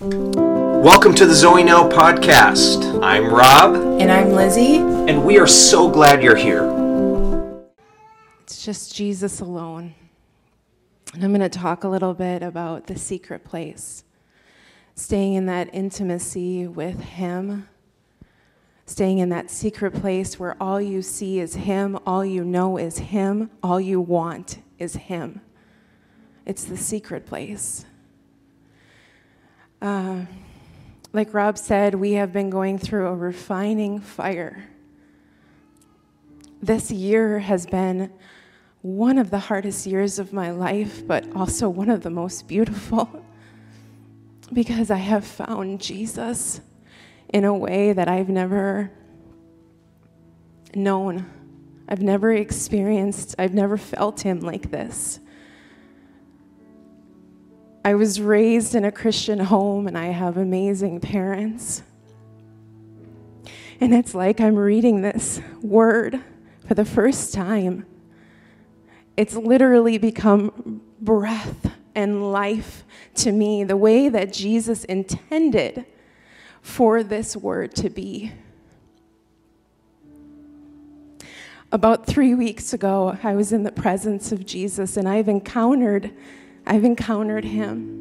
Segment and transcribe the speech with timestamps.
[0.00, 3.02] Welcome to the Zoe Now podcast.
[3.02, 4.76] I'm Rob, And I'm Lizzie.
[4.76, 6.62] and we are so glad you're here.
[8.44, 9.96] It's just Jesus alone.
[11.14, 14.04] And I'm going to talk a little bit about the secret place.
[14.94, 17.68] Staying in that intimacy with Him.
[18.86, 22.98] Staying in that secret place where all you see is Him, all you know is
[22.98, 25.40] Him, all you want is Him.
[26.46, 27.84] It's the secret place.
[29.80, 30.24] Uh,
[31.12, 34.68] like Rob said, we have been going through a refining fire.
[36.60, 38.12] This year has been
[38.82, 43.24] one of the hardest years of my life, but also one of the most beautiful
[44.52, 46.60] because I have found Jesus
[47.32, 48.90] in a way that I've never
[50.74, 51.26] known.
[51.88, 55.20] I've never experienced, I've never felt him like this.
[57.84, 61.82] I was raised in a Christian home and I have amazing parents.
[63.80, 66.20] And it's like I'm reading this word
[66.66, 67.86] for the first time.
[69.16, 72.84] It's literally become breath and life
[73.16, 75.84] to me, the way that Jesus intended
[76.62, 78.32] for this word to be.
[81.70, 86.12] About three weeks ago, I was in the presence of Jesus and I've encountered,
[86.68, 87.94] I've encountered him.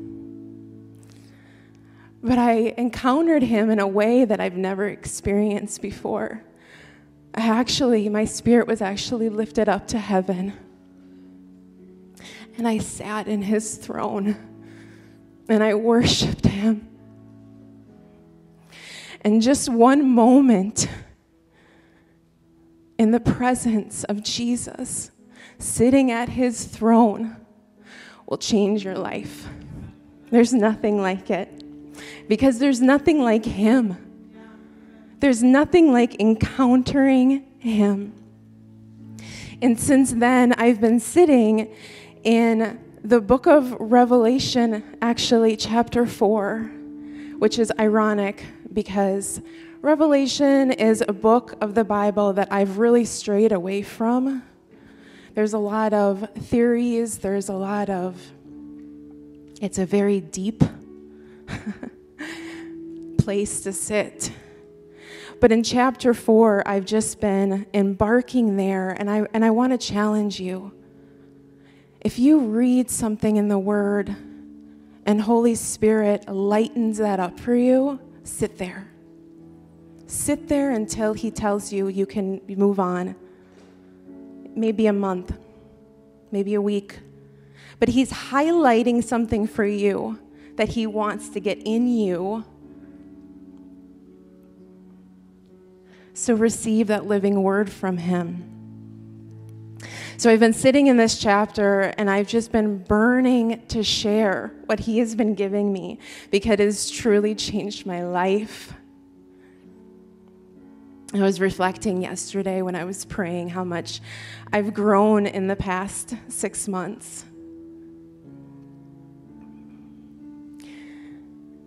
[2.21, 6.43] But I encountered him in a way that I've never experienced before.
[7.33, 10.51] I actually, my spirit was actually lifted up to heaven.
[12.57, 14.35] And I sat in his throne
[15.47, 16.89] and I worshiped him.
[19.21, 20.89] And just one moment
[22.97, 25.11] in the presence of Jesus,
[25.57, 27.37] sitting at his throne,
[28.27, 29.47] will change your life.
[30.29, 31.63] There's nothing like it
[32.27, 33.97] because there's nothing like him.
[35.19, 38.13] There's nothing like encountering him.
[39.61, 41.73] And since then, I've been sitting
[42.23, 46.71] in the book of Revelation, actually, chapter 4,
[47.39, 49.41] which is ironic because
[49.81, 54.43] Revelation is a book of the Bible that I've really strayed away from.
[55.37, 58.19] There's a lot of theories, there's a lot of,
[59.61, 60.63] it's a very deep
[63.19, 64.31] place to sit.
[65.39, 69.77] But in chapter 4, I've just been embarking there, and I, and I want to
[69.77, 70.73] challenge you.
[72.01, 74.15] If you read something in the Word
[75.05, 78.87] and Holy Spirit lightens that up for you, sit there.
[80.07, 83.15] Sit there until He tells you you can move on.
[84.57, 85.37] Maybe a month,
[86.31, 86.99] maybe a week.
[87.79, 90.19] But He's highlighting something for you
[90.55, 92.43] that He wants to get in you.
[96.13, 98.57] So receive that living word from Him.
[100.17, 104.79] So I've been sitting in this chapter and I've just been burning to share what
[104.79, 105.99] he has been giving me
[106.31, 108.73] because it has truly changed my life.
[111.17, 114.01] I was reflecting yesterday when I was praying how much
[114.53, 117.25] I've grown in the past six months.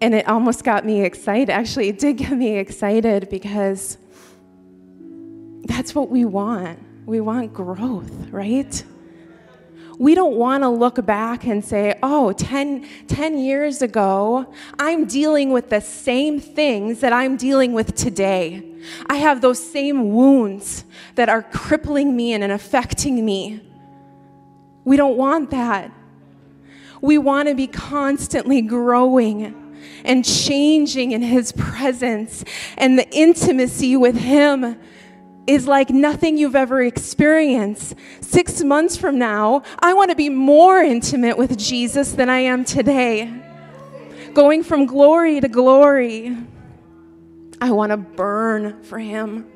[0.03, 1.51] And it almost got me excited.
[1.51, 3.99] Actually, it did get me excited because
[5.65, 6.79] that's what we want.
[7.07, 8.83] We want growth, right?
[10.01, 15.53] We don't want to look back and say, oh, 10, 10 years ago, I'm dealing
[15.53, 18.63] with the same things that I'm dealing with today.
[19.11, 23.61] I have those same wounds that are crippling me and affecting me.
[24.85, 25.93] We don't want that.
[27.03, 29.55] We want to be constantly growing
[30.03, 32.43] and changing in His presence
[32.79, 34.79] and the intimacy with Him
[35.47, 37.95] is like nothing you've ever experienced.
[38.21, 42.65] Six months from now, I want to be more intimate with Jesus than I am
[42.65, 43.33] today.
[44.35, 46.37] Going from glory to glory,
[47.61, 49.47] I want to burn for Him.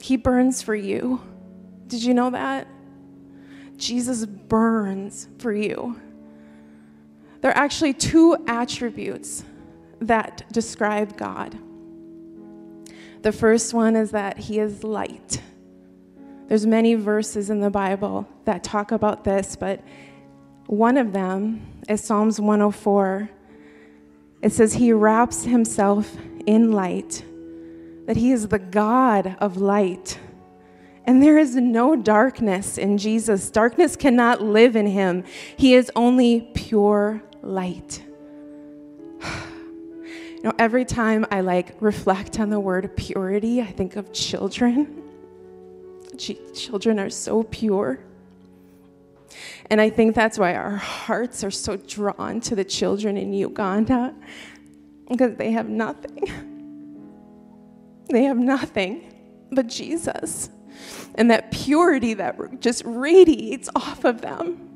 [0.00, 1.20] He burns for you.
[1.86, 2.66] Did you know that?
[3.76, 6.00] Jesus burns for you.
[7.40, 9.44] There are actually two attributes
[10.00, 11.58] that describe God.
[13.22, 15.40] The first one is that he is light.
[16.48, 19.80] There's many verses in the Bible that talk about this, but
[20.66, 23.30] one of them is Psalms 104.
[24.42, 26.16] It says he wraps himself
[26.46, 27.24] in light,
[28.06, 30.18] that he is the God of light.
[31.04, 33.50] And there is no darkness in Jesus.
[33.50, 35.24] Darkness cannot live in him.
[35.56, 38.02] He is only pure light.
[40.42, 45.02] You know, every time I like reflect on the word purity, I think of children.
[46.18, 48.00] children are so pure.
[49.70, 54.14] And I think that's why our hearts are so drawn to the children in Uganda
[55.08, 56.24] because they have nothing.
[58.10, 59.14] They have nothing
[59.52, 60.50] but Jesus
[61.14, 64.68] and that purity that just radiates off of them.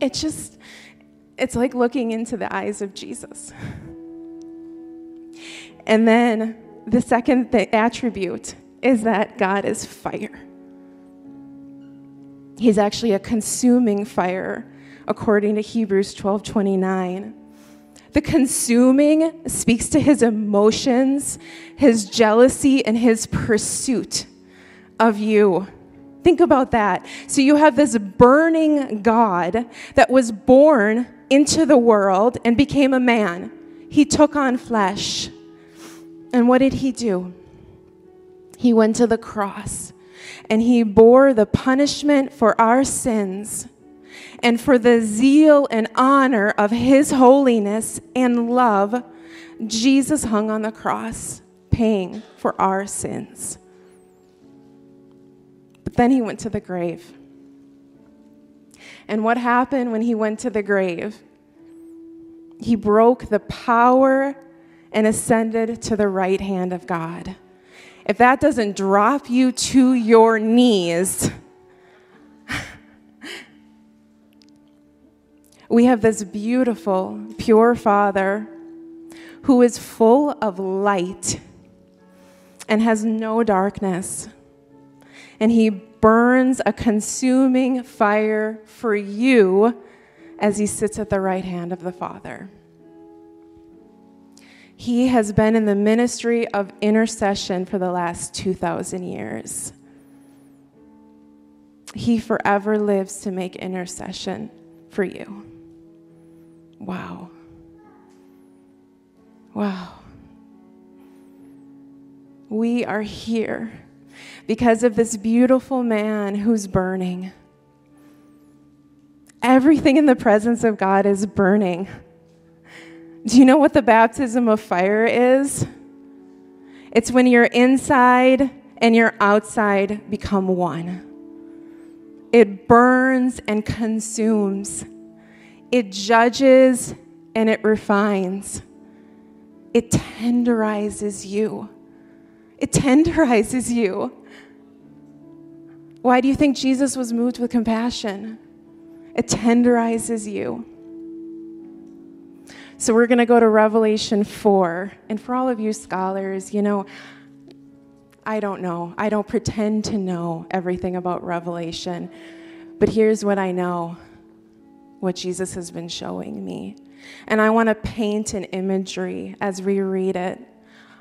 [0.00, 0.58] It's just,
[1.38, 3.52] it's like looking into the eyes of Jesus.
[5.86, 6.56] And then
[6.86, 10.40] the second th- attribute is that God is fire.
[12.58, 14.70] He's actually a consuming fire,
[15.06, 17.34] according to Hebrews 12 29.
[18.12, 21.38] The consuming speaks to his emotions,
[21.76, 24.26] his jealousy, and his pursuit
[24.98, 25.68] of you.
[26.22, 27.06] Think about that.
[27.26, 33.00] So you have this burning God that was born into the world and became a
[33.00, 33.52] man.
[33.90, 35.30] He took on flesh.
[36.32, 37.32] And what did he do?
[38.58, 39.92] He went to the cross
[40.50, 43.68] and he bore the punishment for our sins
[44.42, 49.02] and for the zeal and honor of his holiness and love,
[49.66, 53.58] Jesus hung on the cross, paying for our sins.
[55.88, 57.14] But then he went to the grave.
[59.08, 61.22] And what happened when he went to the grave?
[62.60, 64.36] He broke the power
[64.92, 67.36] and ascended to the right hand of God.
[68.04, 71.30] If that doesn't drop you to your knees,
[75.70, 78.46] we have this beautiful, pure Father
[79.44, 81.40] who is full of light
[82.68, 84.28] and has no darkness.
[85.40, 89.82] And he burns a consuming fire for you
[90.38, 92.50] as he sits at the right hand of the Father.
[94.76, 99.72] He has been in the ministry of intercession for the last 2,000 years.
[101.94, 104.50] He forever lives to make intercession
[104.90, 105.44] for you.
[106.78, 107.30] Wow.
[109.52, 109.94] Wow.
[112.48, 113.72] We are here
[114.46, 117.32] because of this beautiful man who's burning.
[119.42, 121.88] Everything in the presence of God is burning.
[123.26, 125.66] Do you know what the baptism of fire is?
[126.92, 131.04] It's when your inside and your outside become one.
[132.32, 134.84] It burns and consumes.
[135.70, 136.94] It judges
[137.34, 138.62] and it refines.
[139.74, 141.68] It tenderizes you.
[142.58, 144.12] It tenderizes you.
[146.02, 148.38] Why do you think Jesus was moved with compassion?
[149.14, 150.64] It tenderizes you.
[152.76, 154.92] So we're going to go to Revelation 4.
[155.08, 156.86] And for all of you scholars, you know,
[158.24, 158.94] I don't know.
[158.96, 162.10] I don't pretend to know everything about Revelation.
[162.78, 163.96] But here's what I know
[165.00, 166.76] what Jesus has been showing me.
[167.26, 170.40] And I want to paint an imagery as we read it.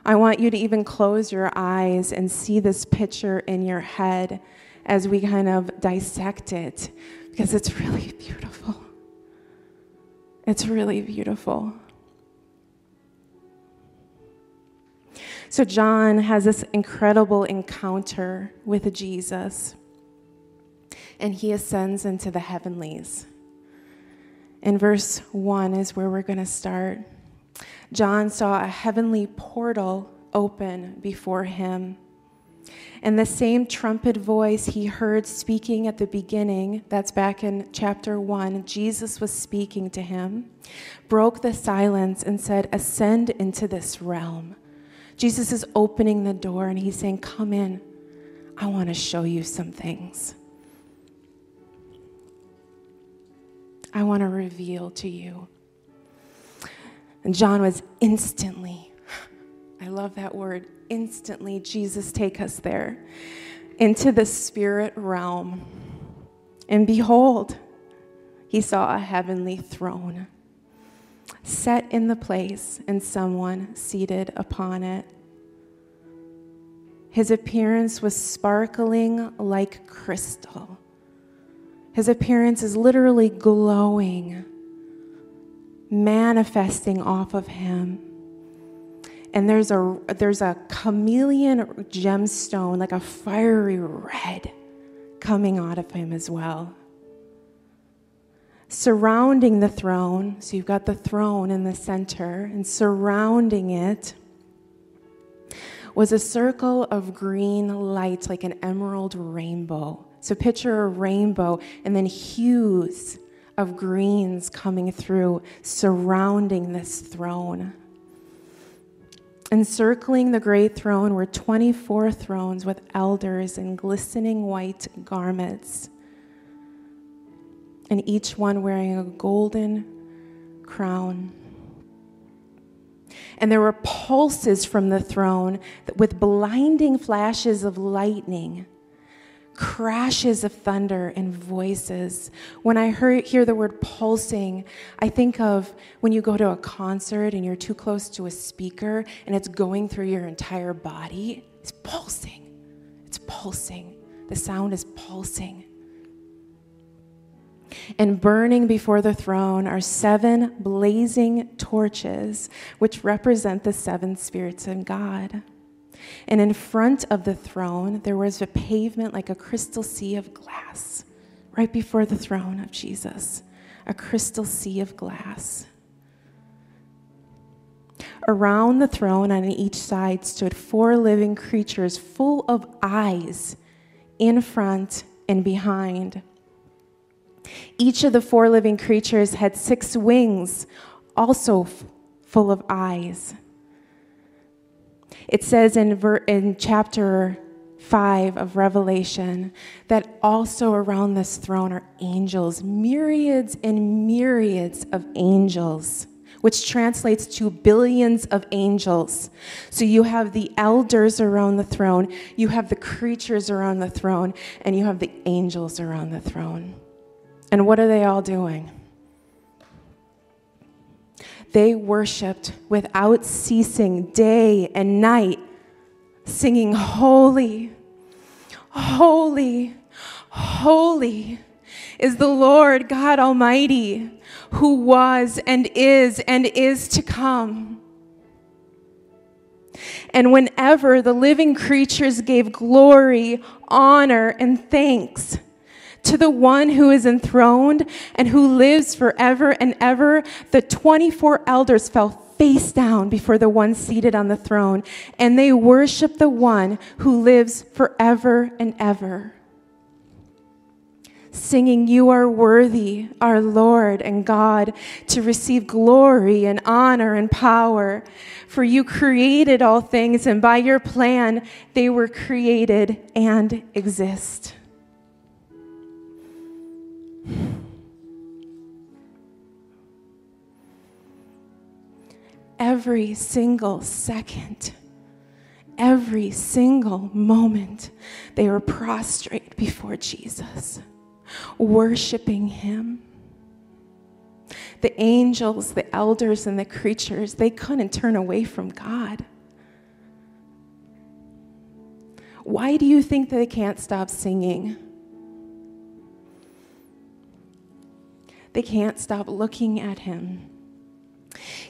[0.07, 4.39] I want you to even close your eyes and see this picture in your head
[4.85, 6.89] as we kind of dissect it
[7.29, 8.81] because it's really beautiful.
[10.45, 11.73] It's really beautiful.
[15.49, 19.75] So, John has this incredible encounter with Jesus,
[21.19, 23.25] and he ascends into the heavenlies.
[24.61, 26.99] In verse 1 is where we're going to start.
[27.91, 31.97] John saw a heavenly portal open before him.
[33.01, 38.19] And the same trumpet voice he heard speaking at the beginning, that's back in chapter
[38.19, 40.49] 1, Jesus was speaking to him,
[41.07, 44.55] broke the silence and said, Ascend into this realm.
[45.15, 47.81] Jesus is opening the door and he's saying, Come in.
[48.57, 50.35] I want to show you some things.
[53.93, 55.47] I want to reveal to you.
[57.27, 58.89] And John was instantly,
[59.81, 63.05] I love that word, instantly, Jesus, take us there
[63.79, 65.65] into the spirit realm.
[66.69, 67.57] And behold,
[68.47, 70.27] he saw a heavenly throne
[71.43, 75.05] set in the place and someone seated upon it.
[77.09, 80.79] His appearance was sparkling like crystal
[81.97, 84.45] his appearance is literally glowing,
[85.89, 87.99] manifesting off of him.
[89.33, 94.51] And there's a, there's a carnelian gemstone, like a fiery red,
[95.19, 96.73] coming out of him as well.
[98.69, 104.13] Surrounding the throne, so you've got the throne in the center, and surrounding it
[105.95, 110.05] was a circle of green light, like an emerald rainbow.
[110.19, 113.17] So picture a rainbow and then hues
[113.57, 117.73] of greens coming through, surrounding this throne.
[119.51, 125.89] Encircling the great throne were 24 thrones with elders in glistening white garments,
[127.89, 129.85] and each one wearing a golden
[130.65, 131.31] crown.
[133.39, 135.59] And there were pulses from the throne
[135.95, 138.65] with blinding flashes of lightning
[139.57, 142.31] crashes of thunder and voices.
[142.61, 144.63] When I hear, hear the word pulsing,
[144.99, 148.31] I think of when you go to a concert and you're too close to a
[148.31, 151.43] speaker and it's going through your entire body.
[151.59, 152.53] It's pulsing.
[153.05, 153.95] It's pulsing.
[154.29, 155.65] The sound is pulsing.
[157.99, 164.85] And burning before the throne are seven blazing torches, which represent the seven spirits of
[164.85, 165.41] God.
[166.27, 170.33] And in front of the throne, there was a pavement like a crystal sea of
[170.33, 171.05] glass,
[171.55, 173.43] right before the throne of Jesus,
[173.85, 175.65] a crystal sea of glass.
[178.27, 183.55] Around the throne on each side stood four living creatures full of eyes
[184.19, 186.21] in front and behind.
[187.77, 190.67] Each of the four living creatures had six wings,
[191.15, 191.65] also
[192.21, 193.33] full of eyes.
[195.27, 197.37] It says in, ver- in chapter
[197.79, 199.53] 5 of Revelation
[199.87, 206.07] that also around this throne are angels, myriads and myriads of angels,
[206.41, 209.29] which translates to billions of angels.
[209.69, 214.33] So you have the elders around the throne, you have the creatures around the throne,
[214.61, 216.75] and you have the angels around the throne.
[217.51, 218.76] And what are they all doing?
[221.51, 225.39] They worshiped without ceasing day and night,
[226.25, 227.71] singing, Holy,
[228.69, 229.75] holy,
[230.29, 231.39] holy
[231.99, 234.11] is the Lord God Almighty,
[234.51, 237.81] who was and is and is to come.
[240.11, 245.37] And whenever the living creatures gave glory, honor, and thanks,
[246.07, 247.85] to the one who is enthroned
[248.15, 253.73] and who lives forever and ever, the 24 elders fell face down before the one
[253.73, 254.83] seated on the throne,
[255.19, 259.33] and they worship the one who lives forever and ever.
[261.31, 264.73] Singing, You are worthy, our Lord and God,
[265.07, 268.03] to receive glory and honor and power.
[268.47, 274.53] For you created all things, and by your plan they were created and exist.
[282.59, 284.73] Every single second,
[285.77, 287.91] every single moment,
[288.35, 290.81] they were prostrate before Jesus,
[291.57, 293.01] worshiping him.
[294.81, 299.25] The angels, the elders, and the creatures, they couldn't turn away from God.
[302.43, 304.77] Why do you think they can't stop singing?
[308.53, 310.56] They can't stop looking at him.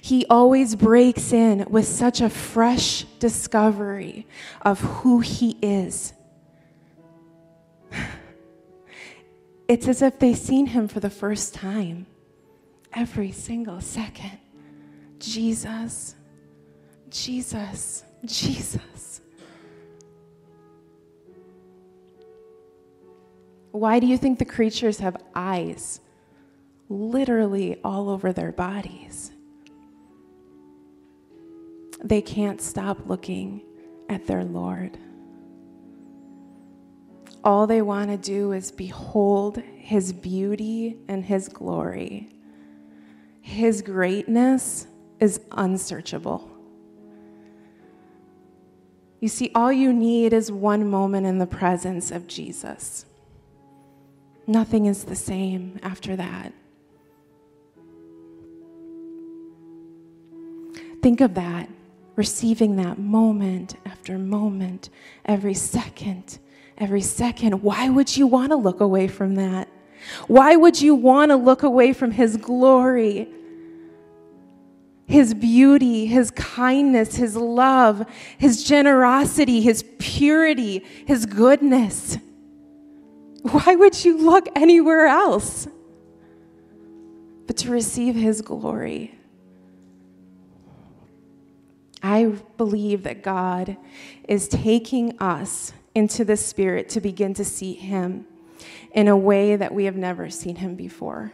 [0.07, 4.25] He always breaks in with such a fresh discovery
[4.61, 6.13] of who he is.
[9.67, 12.05] It's as if they've seen him for the first time
[12.93, 14.37] every single second.
[15.19, 16.15] Jesus,
[17.09, 19.19] Jesus, Jesus.
[23.71, 25.99] Why do you think the creatures have eyes?
[26.89, 29.33] literally all over their bodies.
[32.03, 33.61] They can't stop looking
[34.09, 34.97] at their Lord.
[37.43, 42.29] All they want to do is behold His beauty and His glory.
[43.41, 44.87] His greatness
[45.19, 46.49] is unsearchable.
[49.19, 53.05] You see, all you need is one moment in the presence of Jesus.
[54.45, 56.53] Nothing is the same after that.
[61.01, 61.69] Think of that,
[62.17, 64.89] receiving that moment after moment,
[65.23, 66.39] every second,
[66.77, 67.61] every second.
[67.63, 69.69] Why would you want to look away from that?
[70.27, 73.29] Why would you want to look away from His glory?
[75.05, 78.05] His beauty, His kindness, His love,
[78.37, 82.17] His generosity, His purity, His goodness.
[83.43, 85.67] Why would you look anywhere else?
[87.47, 89.16] but to receive His glory.
[92.01, 92.25] I
[92.57, 93.77] believe that God
[94.27, 98.27] is taking us into the Spirit to begin to see Him
[98.91, 101.31] in a way that we have never seen Him before.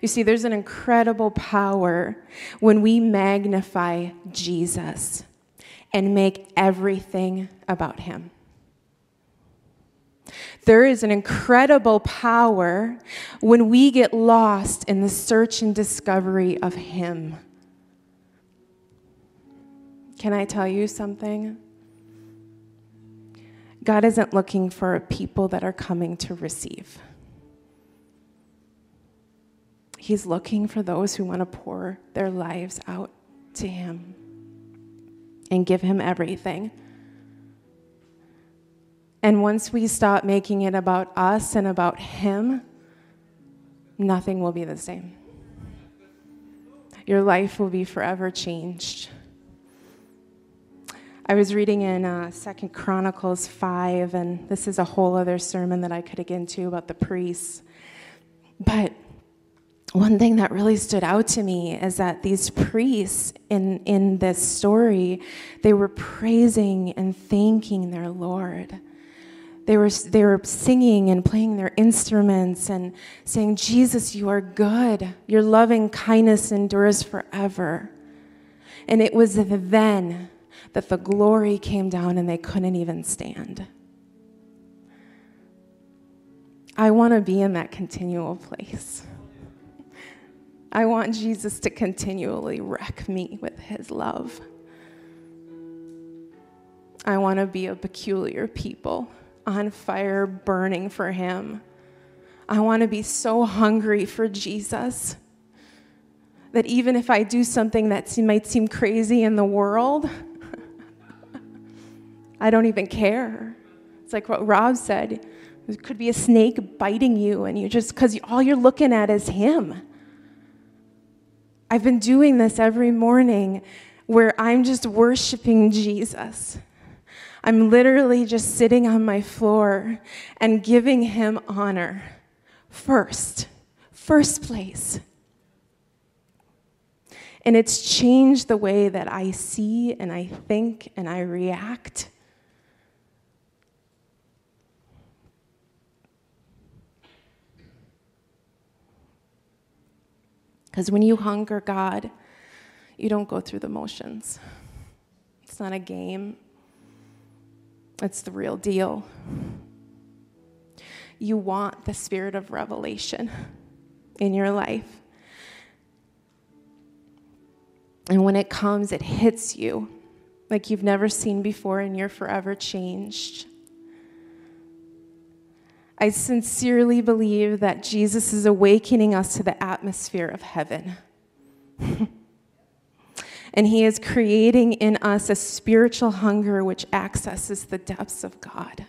[0.00, 2.16] You see, there's an incredible power
[2.58, 5.24] when we magnify Jesus
[5.92, 8.30] and make everything about Him.
[10.64, 12.98] There is an incredible power
[13.40, 17.36] when we get lost in the search and discovery of Him.
[20.20, 21.56] Can I tell you something?
[23.82, 26.98] God isn't looking for people that are coming to receive.
[29.96, 33.10] He's looking for those who want to pour their lives out
[33.54, 34.14] to Him
[35.50, 36.70] and give Him everything.
[39.22, 42.60] And once we stop making it about us and about Him,
[43.96, 45.16] nothing will be the same.
[47.06, 49.08] Your life will be forever changed.
[51.30, 55.80] I was reading in uh, Second Chronicles 5, and this is a whole other sermon
[55.82, 57.62] that I could get into about the priests.
[58.58, 58.92] But
[59.92, 64.42] one thing that really stood out to me is that these priests in, in this
[64.42, 65.22] story,
[65.62, 68.80] they were praising and thanking their Lord.
[69.66, 72.92] They were, they were singing and playing their instruments and
[73.24, 75.14] saying, Jesus, you are good.
[75.28, 77.88] Your loving kindness endures forever.
[78.88, 80.28] And it was then
[80.72, 83.66] that the glory came down and they couldn't even stand.
[86.76, 89.04] I want to be in that continual place.
[90.72, 94.40] I want Jesus to continually wreck me with his love.
[97.04, 99.10] I want to be a peculiar people
[99.46, 101.60] on fire, burning for him.
[102.48, 105.16] I want to be so hungry for Jesus
[106.52, 110.08] that even if I do something that might seem crazy in the world,
[112.40, 113.56] I don't even care.
[114.02, 115.24] It's like what Rob said.
[115.68, 119.10] It could be a snake biting you, and you just, because all you're looking at
[119.10, 119.82] is him.
[121.70, 123.62] I've been doing this every morning
[124.06, 126.58] where I'm just worshiping Jesus.
[127.44, 130.00] I'm literally just sitting on my floor
[130.38, 132.02] and giving him honor
[132.68, 133.46] first,
[133.92, 134.98] first place.
[137.44, 142.10] And it's changed the way that I see and I think and I react.
[150.70, 152.10] Because when you hunger God,
[152.96, 154.38] you don't go through the motions.
[155.42, 156.36] It's not a game,
[158.02, 159.04] it's the real deal.
[161.18, 163.30] You want the spirit of revelation
[164.18, 165.00] in your life.
[168.08, 169.88] And when it comes, it hits you
[170.48, 173.46] like you've never seen before, and you're forever changed.
[176.00, 180.96] I sincerely believe that Jesus is awakening us to the atmosphere of heaven.
[183.54, 188.86] and he is creating in us a spiritual hunger which accesses the depths of God.